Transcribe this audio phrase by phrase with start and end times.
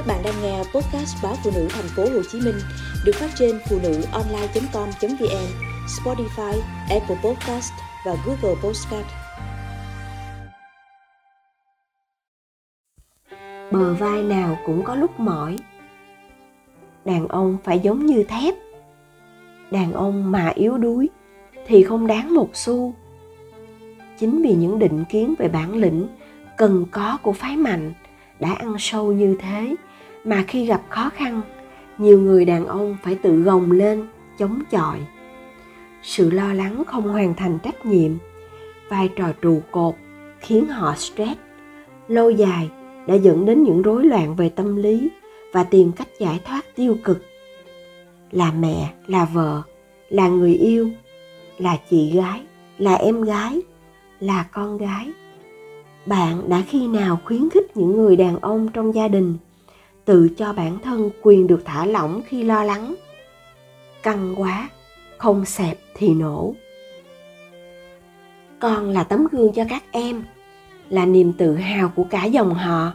[0.00, 2.54] Các bạn đang nghe podcast báo phụ nữ thành phố Hồ Chí Minh
[3.04, 5.46] được phát trên phụ nữ online.com.vn,
[5.86, 7.72] Spotify, Apple Podcast
[8.06, 9.06] và Google Podcast.
[13.70, 15.56] Bờ vai nào cũng có lúc mỏi.
[17.04, 18.54] Đàn ông phải giống như thép.
[19.70, 21.08] Đàn ông mà yếu đuối
[21.66, 22.94] thì không đáng một xu.
[24.18, 26.08] Chính vì những định kiến về bản lĩnh
[26.56, 27.92] cần có của phái mạnh
[28.40, 29.76] đã ăn sâu như thế
[30.24, 31.40] mà khi gặp khó khăn,
[31.98, 34.06] nhiều người đàn ông phải tự gồng lên,
[34.38, 34.98] chống chọi.
[36.02, 38.12] Sự lo lắng không hoàn thành trách nhiệm,
[38.88, 39.94] vai trò trụ cột
[40.40, 41.40] khiến họ stress.
[42.08, 42.70] Lâu dài
[43.06, 45.10] đã dẫn đến những rối loạn về tâm lý
[45.52, 47.24] và tìm cách giải thoát tiêu cực.
[48.30, 49.62] Là mẹ, là vợ,
[50.08, 50.90] là người yêu,
[51.58, 52.40] là chị gái,
[52.78, 53.60] là em gái,
[54.20, 55.10] là con gái.
[56.06, 59.36] Bạn đã khi nào khuyến khích những người đàn ông trong gia đình
[60.10, 62.94] tự cho bản thân quyền được thả lỏng khi lo lắng.
[64.02, 64.68] Căng quá,
[65.16, 66.54] không xẹp thì nổ.
[68.60, 70.22] Con là tấm gương cho các em,
[70.88, 72.92] là niềm tự hào của cả dòng họ.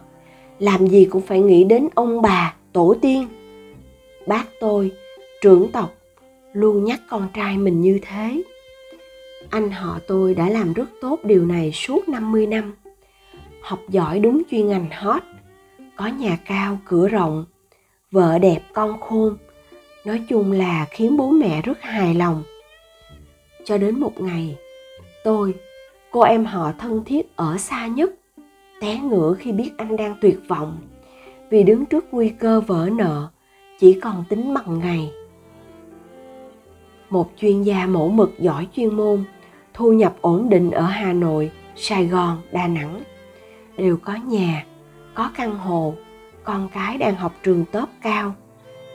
[0.59, 3.27] Làm gì cũng phải nghĩ đến ông bà, tổ tiên.
[4.27, 4.91] Bác tôi,
[5.41, 5.93] trưởng tộc,
[6.53, 8.43] luôn nhắc con trai mình như thế.
[9.49, 12.73] Anh họ tôi đã làm rất tốt điều này suốt 50 năm.
[13.61, 15.23] Học giỏi đúng chuyên ngành hot
[15.95, 17.45] có nhà cao, cửa rộng,
[18.11, 19.37] vợ đẹp, con khôn.
[20.05, 22.43] Nói chung là khiến bố mẹ rất hài lòng.
[23.63, 24.57] Cho đến một ngày,
[25.23, 25.53] tôi,
[26.11, 28.11] cô em họ thân thiết ở xa nhất,
[28.81, 30.77] té ngửa khi biết anh đang tuyệt vọng.
[31.49, 33.29] Vì đứng trước nguy cơ vỡ nợ,
[33.79, 35.11] chỉ còn tính bằng ngày.
[37.09, 39.23] Một chuyên gia mẫu mực giỏi chuyên môn,
[39.73, 43.01] thu nhập ổn định ở hà nội, sài gòn, đà nẵng,
[43.77, 44.65] đều có nhà
[45.15, 45.95] có căn hộ,
[46.43, 48.35] con cái đang học trường tốt cao.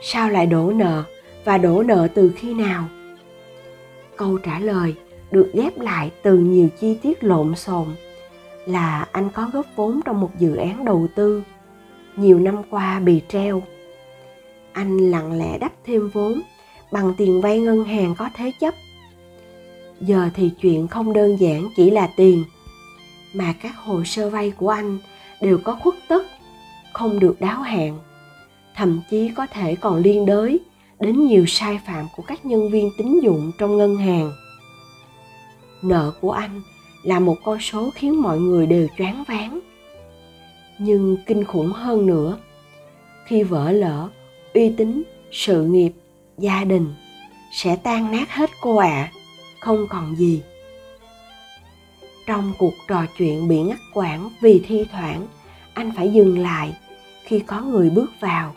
[0.01, 1.03] Sao lại đổ nợ
[1.45, 2.85] và đổ nợ từ khi nào?
[4.15, 4.95] Câu trả lời
[5.31, 7.87] được ghép lại từ nhiều chi tiết lộn xộn
[8.65, 11.43] là anh có góp vốn trong một dự án đầu tư
[12.15, 13.63] nhiều năm qua bị treo.
[14.71, 16.41] Anh lặng lẽ đắp thêm vốn
[16.91, 18.73] bằng tiền vay ngân hàng có thế chấp.
[20.01, 22.43] Giờ thì chuyện không đơn giản chỉ là tiền,
[23.33, 24.97] mà các hồ sơ vay của anh
[25.41, 26.23] đều có khuất tất
[26.93, 27.99] không được đáo hạn
[28.75, 30.59] thậm chí có thể còn liên đới
[30.99, 34.31] đến nhiều sai phạm của các nhân viên tín dụng trong ngân hàng.
[35.81, 36.61] Nợ của anh
[37.03, 39.59] là một con số khiến mọi người đều choáng váng.
[40.79, 42.37] Nhưng kinh khủng hơn nữa
[43.25, 44.09] khi vỡ lỡ
[44.53, 45.91] uy tín sự nghiệp
[46.37, 46.93] gia đình
[47.51, 49.11] sẽ tan nát hết cô ạ à,
[49.59, 50.41] không còn gì
[52.25, 55.27] trong cuộc trò chuyện bị ngắt quãng vì thi thoảng,
[55.73, 56.77] anh phải dừng lại
[57.23, 58.55] khi có người bước vào.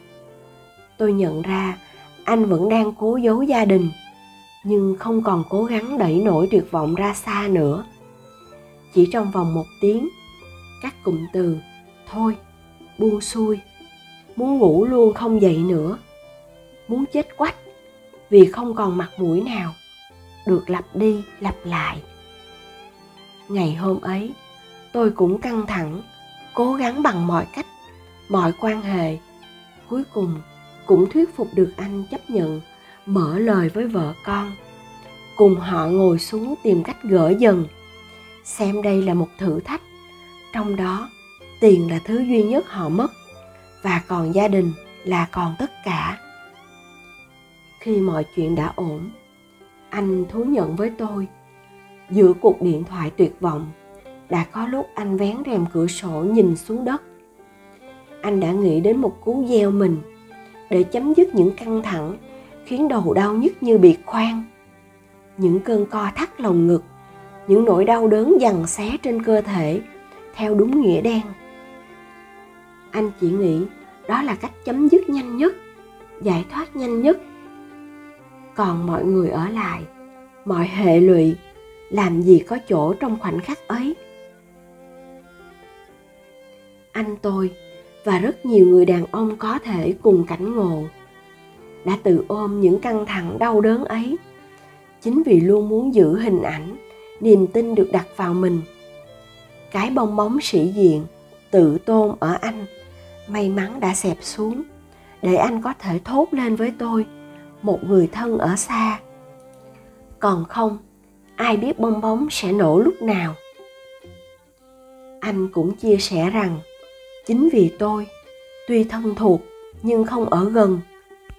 [0.98, 1.78] Tôi nhận ra
[2.24, 3.90] anh vẫn đang cố giấu gia đình,
[4.64, 7.84] nhưng không còn cố gắng đẩy nổi tuyệt vọng ra xa nữa.
[8.94, 10.08] Chỉ trong vòng một tiếng
[10.82, 11.58] các cụm từ,
[12.10, 12.36] thôi,
[12.98, 13.60] buông xuôi,
[14.36, 15.98] muốn ngủ luôn không dậy nữa,
[16.88, 17.56] muốn chết quách
[18.30, 19.72] vì không còn mặt mũi nào,
[20.46, 22.02] được lặp đi lặp lại
[23.48, 24.32] ngày hôm ấy,
[24.92, 26.02] tôi cũng căng thẳng,
[26.54, 27.66] cố gắng bằng mọi cách,
[28.28, 29.18] mọi quan hệ.
[29.88, 30.40] Cuối cùng
[30.86, 32.60] cũng thuyết phục được anh chấp nhận
[33.06, 34.52] mở lời với vợ con,
[35.36, 37.66] cùng họ ngồi xuống tìm cách gỡ dần.
[38.44, 39.82] Xem đây là một thử thách,
[40.52, 41.10] trong đó
[41.60, 43.10] tiền là thứ duy nhất họ mất,
[43.82, 44.72] và còn gia đình
[45.04, 46.18] là còn tất cả.
[47.80, 49.10] Khi mọi chuyện đã ổn,
[49.90, 51.28] anh thú nhận với tôi
[52.10, 53.70] giữa cuộc điện thoại tuyệt vọng,
[54.28, 57.02] đã có lúc anh vén rèm cửa sổ nhìn xuống đất.
[58.22, 59.98] Anh đã nghĩ đến một cú gieo mình,
[60.70, 62.16] để chấm dứt những căng thẳng,
[62.64, 64.42] khiến đầu đau nhức như bị khoan.
[65.36, 66.84] Những cơn co thắt lồng ngực,
[67.46, 69.80] những nỗi đau đớn dằn xé trên cơ thể,
[70.34, 71.20] theo đúng nghĩa đen.
[72.90, 73.64] Anh chỉ nghĩ
[74.08, 75.54] đó là cách chấm dứt nhanh nhất,
[76.22, 77.18] giải thoát nhanh nhất.
[78.54, 79.82] Còn mọi người ở lại,
[80.44, 81.36] mọi hệ lụy
[81.94, 83.94] làm gì có chỗ trong khoảnh khắc ấy?
[86.92, 87.50] Anh tôi
[88.04, 90.84] và rất nhiều người đàn ông có thể cùng cảnh ngộ,
[91.84, 94.16] đã tự ôm những căng thẳng đau đớn ấy.
[95.00, 96.76] Chính vì luôn muốn giữ hình ảnh,
[97.20, 98.60] niềm tin được đặt vào mình.
[99.72, 101.04] Cái bong bóng sĩ diện,
[101.50, 102.66] tự tôn ở anh,
[103.28, 104.62] may mắn đã xẹp xuống.
[105.22, 107.06] Để anh có thể thốt lên với tôi,
[107.62, 109.00] một người thân ở xa.
[110.18, 110.78] Còn không
[111.36, 113.34] ai biết bong bóng sẽ nổ lúc nào.
[115.20, 116.60] Anh cũng chia sẻ rằng,
[117.26, 118.06] chính vì tôi,
[118.68, 119.40] tuy thân thuộc
[119.82, 120.80] nhưng không ở gần,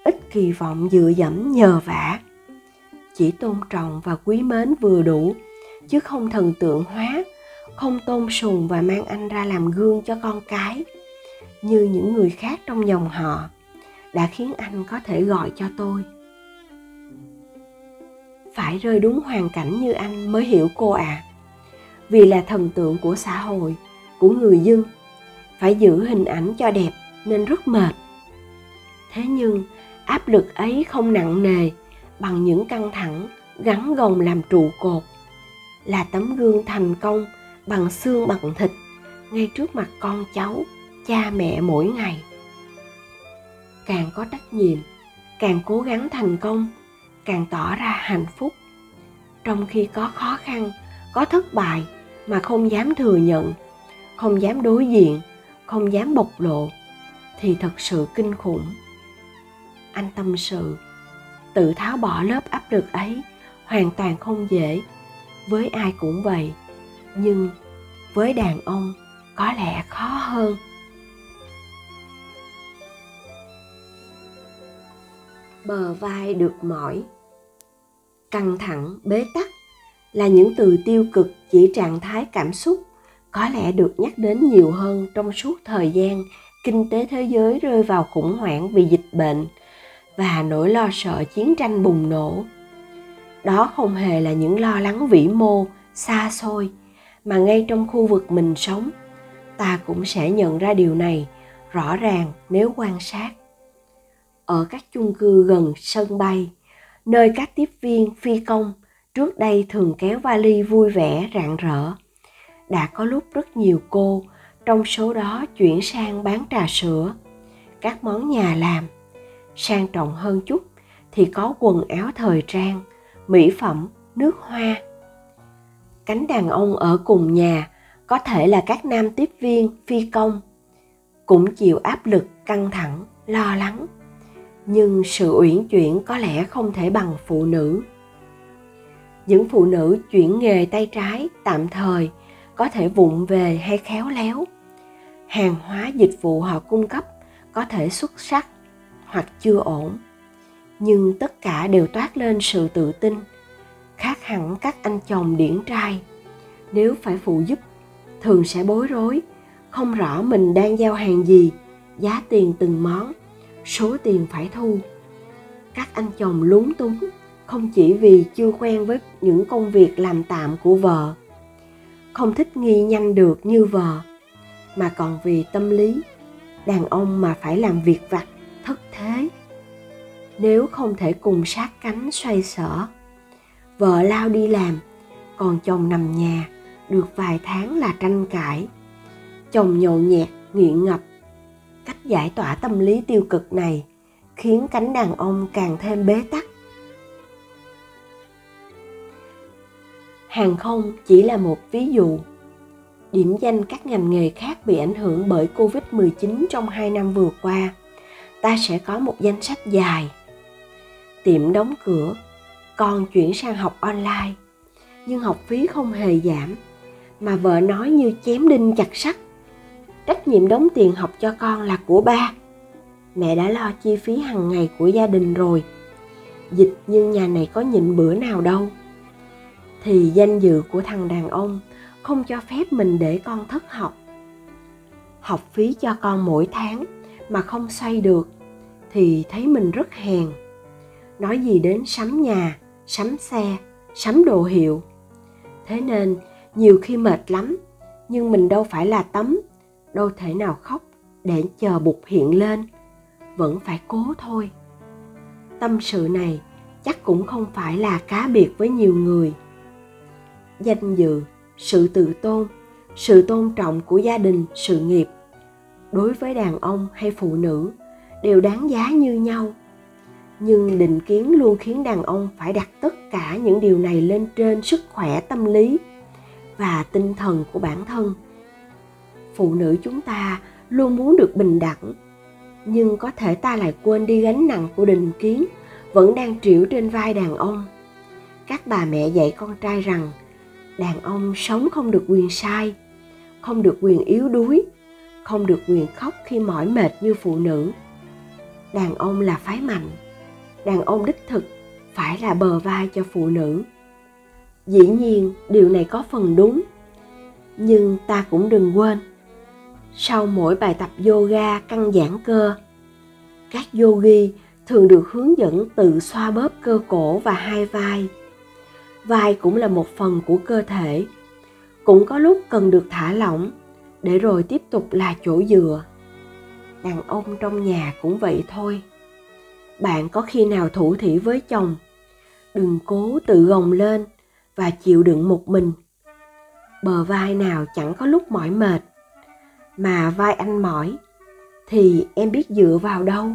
[0.03, 2.19] ít kỳ vọng dựa dẫm nhờ vả.
[3.13, 5.35] Chỉ tôn trọng và quý mến vừa đủ,
[5.87, 7.23] chứ không thần tượng hóa,
[7.75, 10.85] không tôn sùng và mang anh ra làm gương cho con cái.
[11.61, 13.43] Như những người khác trong dòng họ,
[14.13, 16.01] đã khiến anh có thể gọi cho tôi
[18.55, 21.23] phải rơi đúng hoàn cảnh như anh mới hiểu cô ạ à.
[22.09, 23.75] vì là thần tượng của xã hội,
[24.19, 24.83] của người dân,
[25.59, 26.91] phải giữ hình ảnh cho đẹp
[27.25, 27.95] nên rất mệt
[29.13, 29.63] thế nhưng,
[30.05, 31.69] áp lực ấy không nặng nề
[32.19, 33.27] bằng những căng thẳng,
[33.59, 35.03] gắn gồng làm trụ cột,
[35.85, 37.25] là tấm gương thành công
[37.67, 38.71] bằng xương bằng thịt
[39.31, 40.63] ngay trước mặt con cháu,
[41.07, 42.23] cha mẹ mỗi ngày
[43.85, 44.77] càng có trách nhiệm,
[45.39, 46.67] càng cố gắng thành công
[47.25, 48.53] càng tỏ ra hạnh phúc.
[49.43, 50.71] Trong khi có khó khăn,
[51.13, 51.83] có thất bại
[52.27, 53.53] mà không dám thừa nhận,
[54.15, 55.21] không dám đối diện,
[55.65, 56.69] không dám bộc lộ,
[57.39, 58.65] thì thật sự kinh khủng.
[59.93, 60.77] Anh tâm sự,
[61.53, 63.21] tự tháo bỏ lớp áp lực ấy
[63.65, 64.81] hoàn toàn không dễ,
[65.49, 66.53] với ai cũng vậy,
[67.15, 67.49] nhưng
[68.13, 68.93] với đàn ông
[69.35, 70.55] có lẽ khó hơn.
[75.65, 77.03] Bờ vai được mỏi
[78.31, 79.47] căng thẳng, bế tắc
[80.13, 82.83] là những từ tiêu cực chỉ trạng thái cảm xúc,
[83.31, 86.23] có lẽ được nhắc đến nhiều hơn trong suốt thời gian
[86.63, 89.47] kinh tế thế giới rơi vào khủng hoảng vì dịch bệnh
[90.17, 92.43] và nỗi lo sợ chiến tranh bùng nổ.
[93.43, 96.69] Đó không hề là những lo lắng vĩ mô, xa xôi
[97.25, 98.89] mà ngay trong khu vực mình sống,
[99.57, 101.27] ta cũng sẽ nhận ra điều này
[101.71, 103.29] rõ ràng nếu quan sát.
[104.45, 106.49] Ở các chung cư gần sân bay
[107.05, 108.73] nơi các tiếp viên phi công
[109.13, 111.91] trước đây thường kéo vali vui vẻ rạng rỡ.
[112.69, 114.23] Đã có lúc rất nhiều cô
[114.65, 117.13] trong số đó chuyển sang bán trà sữa,
[117.81, 118.87] các món nhà làm.
[119.55, 120.63] Sang trọng hơn chút
[121.11, 122.81] thì có quần áo thời trang,
[123.27, 124.75] mỹ phẩm, nước hoa.
[126.05, 127.69] Cánh đàn ông ở cùng nhà
[128.07, 130.41] có thể là các nam tiếp viên, phi công
[131.25, 133.87] cũng chịu áp lực căng thẳng, lo lắng
[134.65, 137.81] nhưng sự uyển chuyển có lẽ không thể bằng phụ nữ.
[139.27, 142.09] Những phụ nữ chuyển nghề tay trái tạm thời
[142.55, 144.45] có thể vụng về hay khéo léo.
[145.27, 147.05] Hàng hóa dịch vụ họ cung cấp
[147.51, 148.47] có thể xuất sắc
[149.05, 149.97] hoặc chưa ổn.
[150.79, 153.13] Nhưng tất cả đều toát lên sự tự tin,
[153.97, 156.01] khác hẳn các anh chồng điển trai.
[156.71, 157.59] Nếu phải phụ giúp,
[158.21, 159.21] thường sẽ bối rối,
[159.69, 161.51] không rõ mình đang giao hàng gì,
[161.99, 163.11] giá tiền từng món
[163.65, 164.77] số tiền phải thu.
[165.73, 166.97] Các anh chồng lúng túng,
[167.45, 171.13] không chỉ vì chưa quen với những công việc làm tạm của vợ,
[172.13, 173.99] không thích nghi nhanh được như vợ,
[174.75, 176.01] mà còn vì tâm lý,
[176.65, 178.25] đàn ông mà phải làm việc vặt,
[178.65, 179.29] thất thế.
[180.39, 182.87] Nếu không thể cùng sát cánh xoay sở,
[183.77, 184.79] vợ lao đi làm,
[185.37, 186.49] còn chồng nằm nhà,
[186.89, 188.67] được vài tháng là tranh cãi.
[189.51, 190.99] Chồng nhậu nhẹt, nghiện ngập
[191.85, 193.85] cách giải tỏa tâm lý tiêu cực này
[194.35, 196.45] khiến cánh đàn ông càng thêm bế tắc
[200.27, 202.19] hàng không chỉ là một ví dụ
[203.15, 207.29] điểm danh các ngành nghề khác bị ảnh hưởng bởi Covid-19 trong 2 năm vừa
[207.41, 207.73] qua,
[208.41, 210.11] ta sẽ có một danh sách dài.
[211.23, 212.13] Tiệm đóng cửa,
[212.77, 214.33] con chuyển sang học online,
[215.05, 216.55] nhưng học phí không hề giảm,
[217.19, 219.15] mà vợ nói như chém đinh chặt sắt.
[220.07, 222.31] Trách nhiệm đóng tiền học cho con là của ba.
[223.15, 225.63] Mẹ đã lo chi phí hàng ngày của gia đình rồi.
[226.51, 228.67] Dịch nhưng nhà này có nhịn bữa nào đâu.
[229.83, 231.59] Thì danh dự của thằng đàn ông
[232.03, 233.97] không cho phép mình để con thất học
[235.25, 236.83] học phí cho con mỗi tháng
[237.29, 238.27] mà không xoay được
[238.91, 240.31] thì thấy mình rất hèn
[241.19, 243.57] nói gì đến sắm nhà, sắm xe,
[243.95, 244.81] sắm đồ hiệu
[245.67, 246.17] thế nên
[246.55, 247.57] nhiều khi mệt lắm,
[248.09, 249.39] nhưng mình đâu phải là tấm
[249.95, 250.81] đâu thể nào khóc
[251.23, 252.67] để chờ bụt hiện lên.
[253.37, 254.49] Vẫn phải cố thôi.
[255.59, 256.41] Tâm sự này
[256.83, 259.33] chắc cũng không phải là cá biệt với nhiều người.
[260.59, 261.21] Danh dự,
[261.57, 262.47] sự tự tôn,
[262.95, 265.07] sự tôn trọng của gia đình, sự nghiệp,
[265.91, 267.71] đối với đàn ông hay phụ nữ
[268.23, 269.53] đều đáng giá như nhau.
[270.39, 274.27] Nhưng định kiến luôn khiến đàn ông phải đặt tất cả những điều này lên
[274.35, 275.77] trên sức khỏe, tâm lý
[276.57, 278.13] và tinh thần của bản thân
[279.35, 281.93] phụ nữ chúng ta luôn muốn được bình đẳng.
[282.65, 285.45] Nhưng có thể ta lại quên đi gánh nặng của định kiến
[285.93, 287.65] vẫn đang triểu trên vai đàn ông.
[288.47, 290.11] Các bà mẹ dạy con trai rằng,
[290.77, 292.75] đàn ông sống không được quyền sai,
[293.41, 294.65] không được quyền yếu đuối,
[295.23, 297.71] không được quyền khóc khi mỏi mệt như phụ nữ.
[298.73, 299.89] Đàn ông là phái mạnh,
[300.65, 301.43] đàn ông đích thực
[301.93, 303.63] phải là bờ vai cho phụ nữ.
[304.67, 306.61] Dĩ nhiên, điều này có phần đúng,
[307.57, 308.99] nhưng ta cũng đừng quên
[309.97, 312.55] sau mỗi bài tập yoga căng giãn cơ,
[313.51, 314.31] các yogi
[314.67, 318.07] thường được hướng dẫn tự xoa bóp cơ cổ và hai vai.
[319.03, 321.05] Vai cũng là một phần của cơ thể.
[321.83, 323.51] Cũng có lúc cần được thả lỏng
[324.03, 325.83] để rồi tiếp tục là chỗ dựa.
[326.83, 328.81] Đàn ông trong nhà cũng vậy thôi.
[329.79, 331.75] Bạn có khi nào thủ thỉ với chồng,
[332.53, 334.05] đừng cố tự gồng lên
[334.55, 335.71] và chịu đựng một mình.
[336.83, 338.81] Bờ vai nào chẳng có lúc mỏi mệt
[339.77, 340.95] mà vai anh mỏi
[341.67, 343.31] thì em biết dựa vào đâu?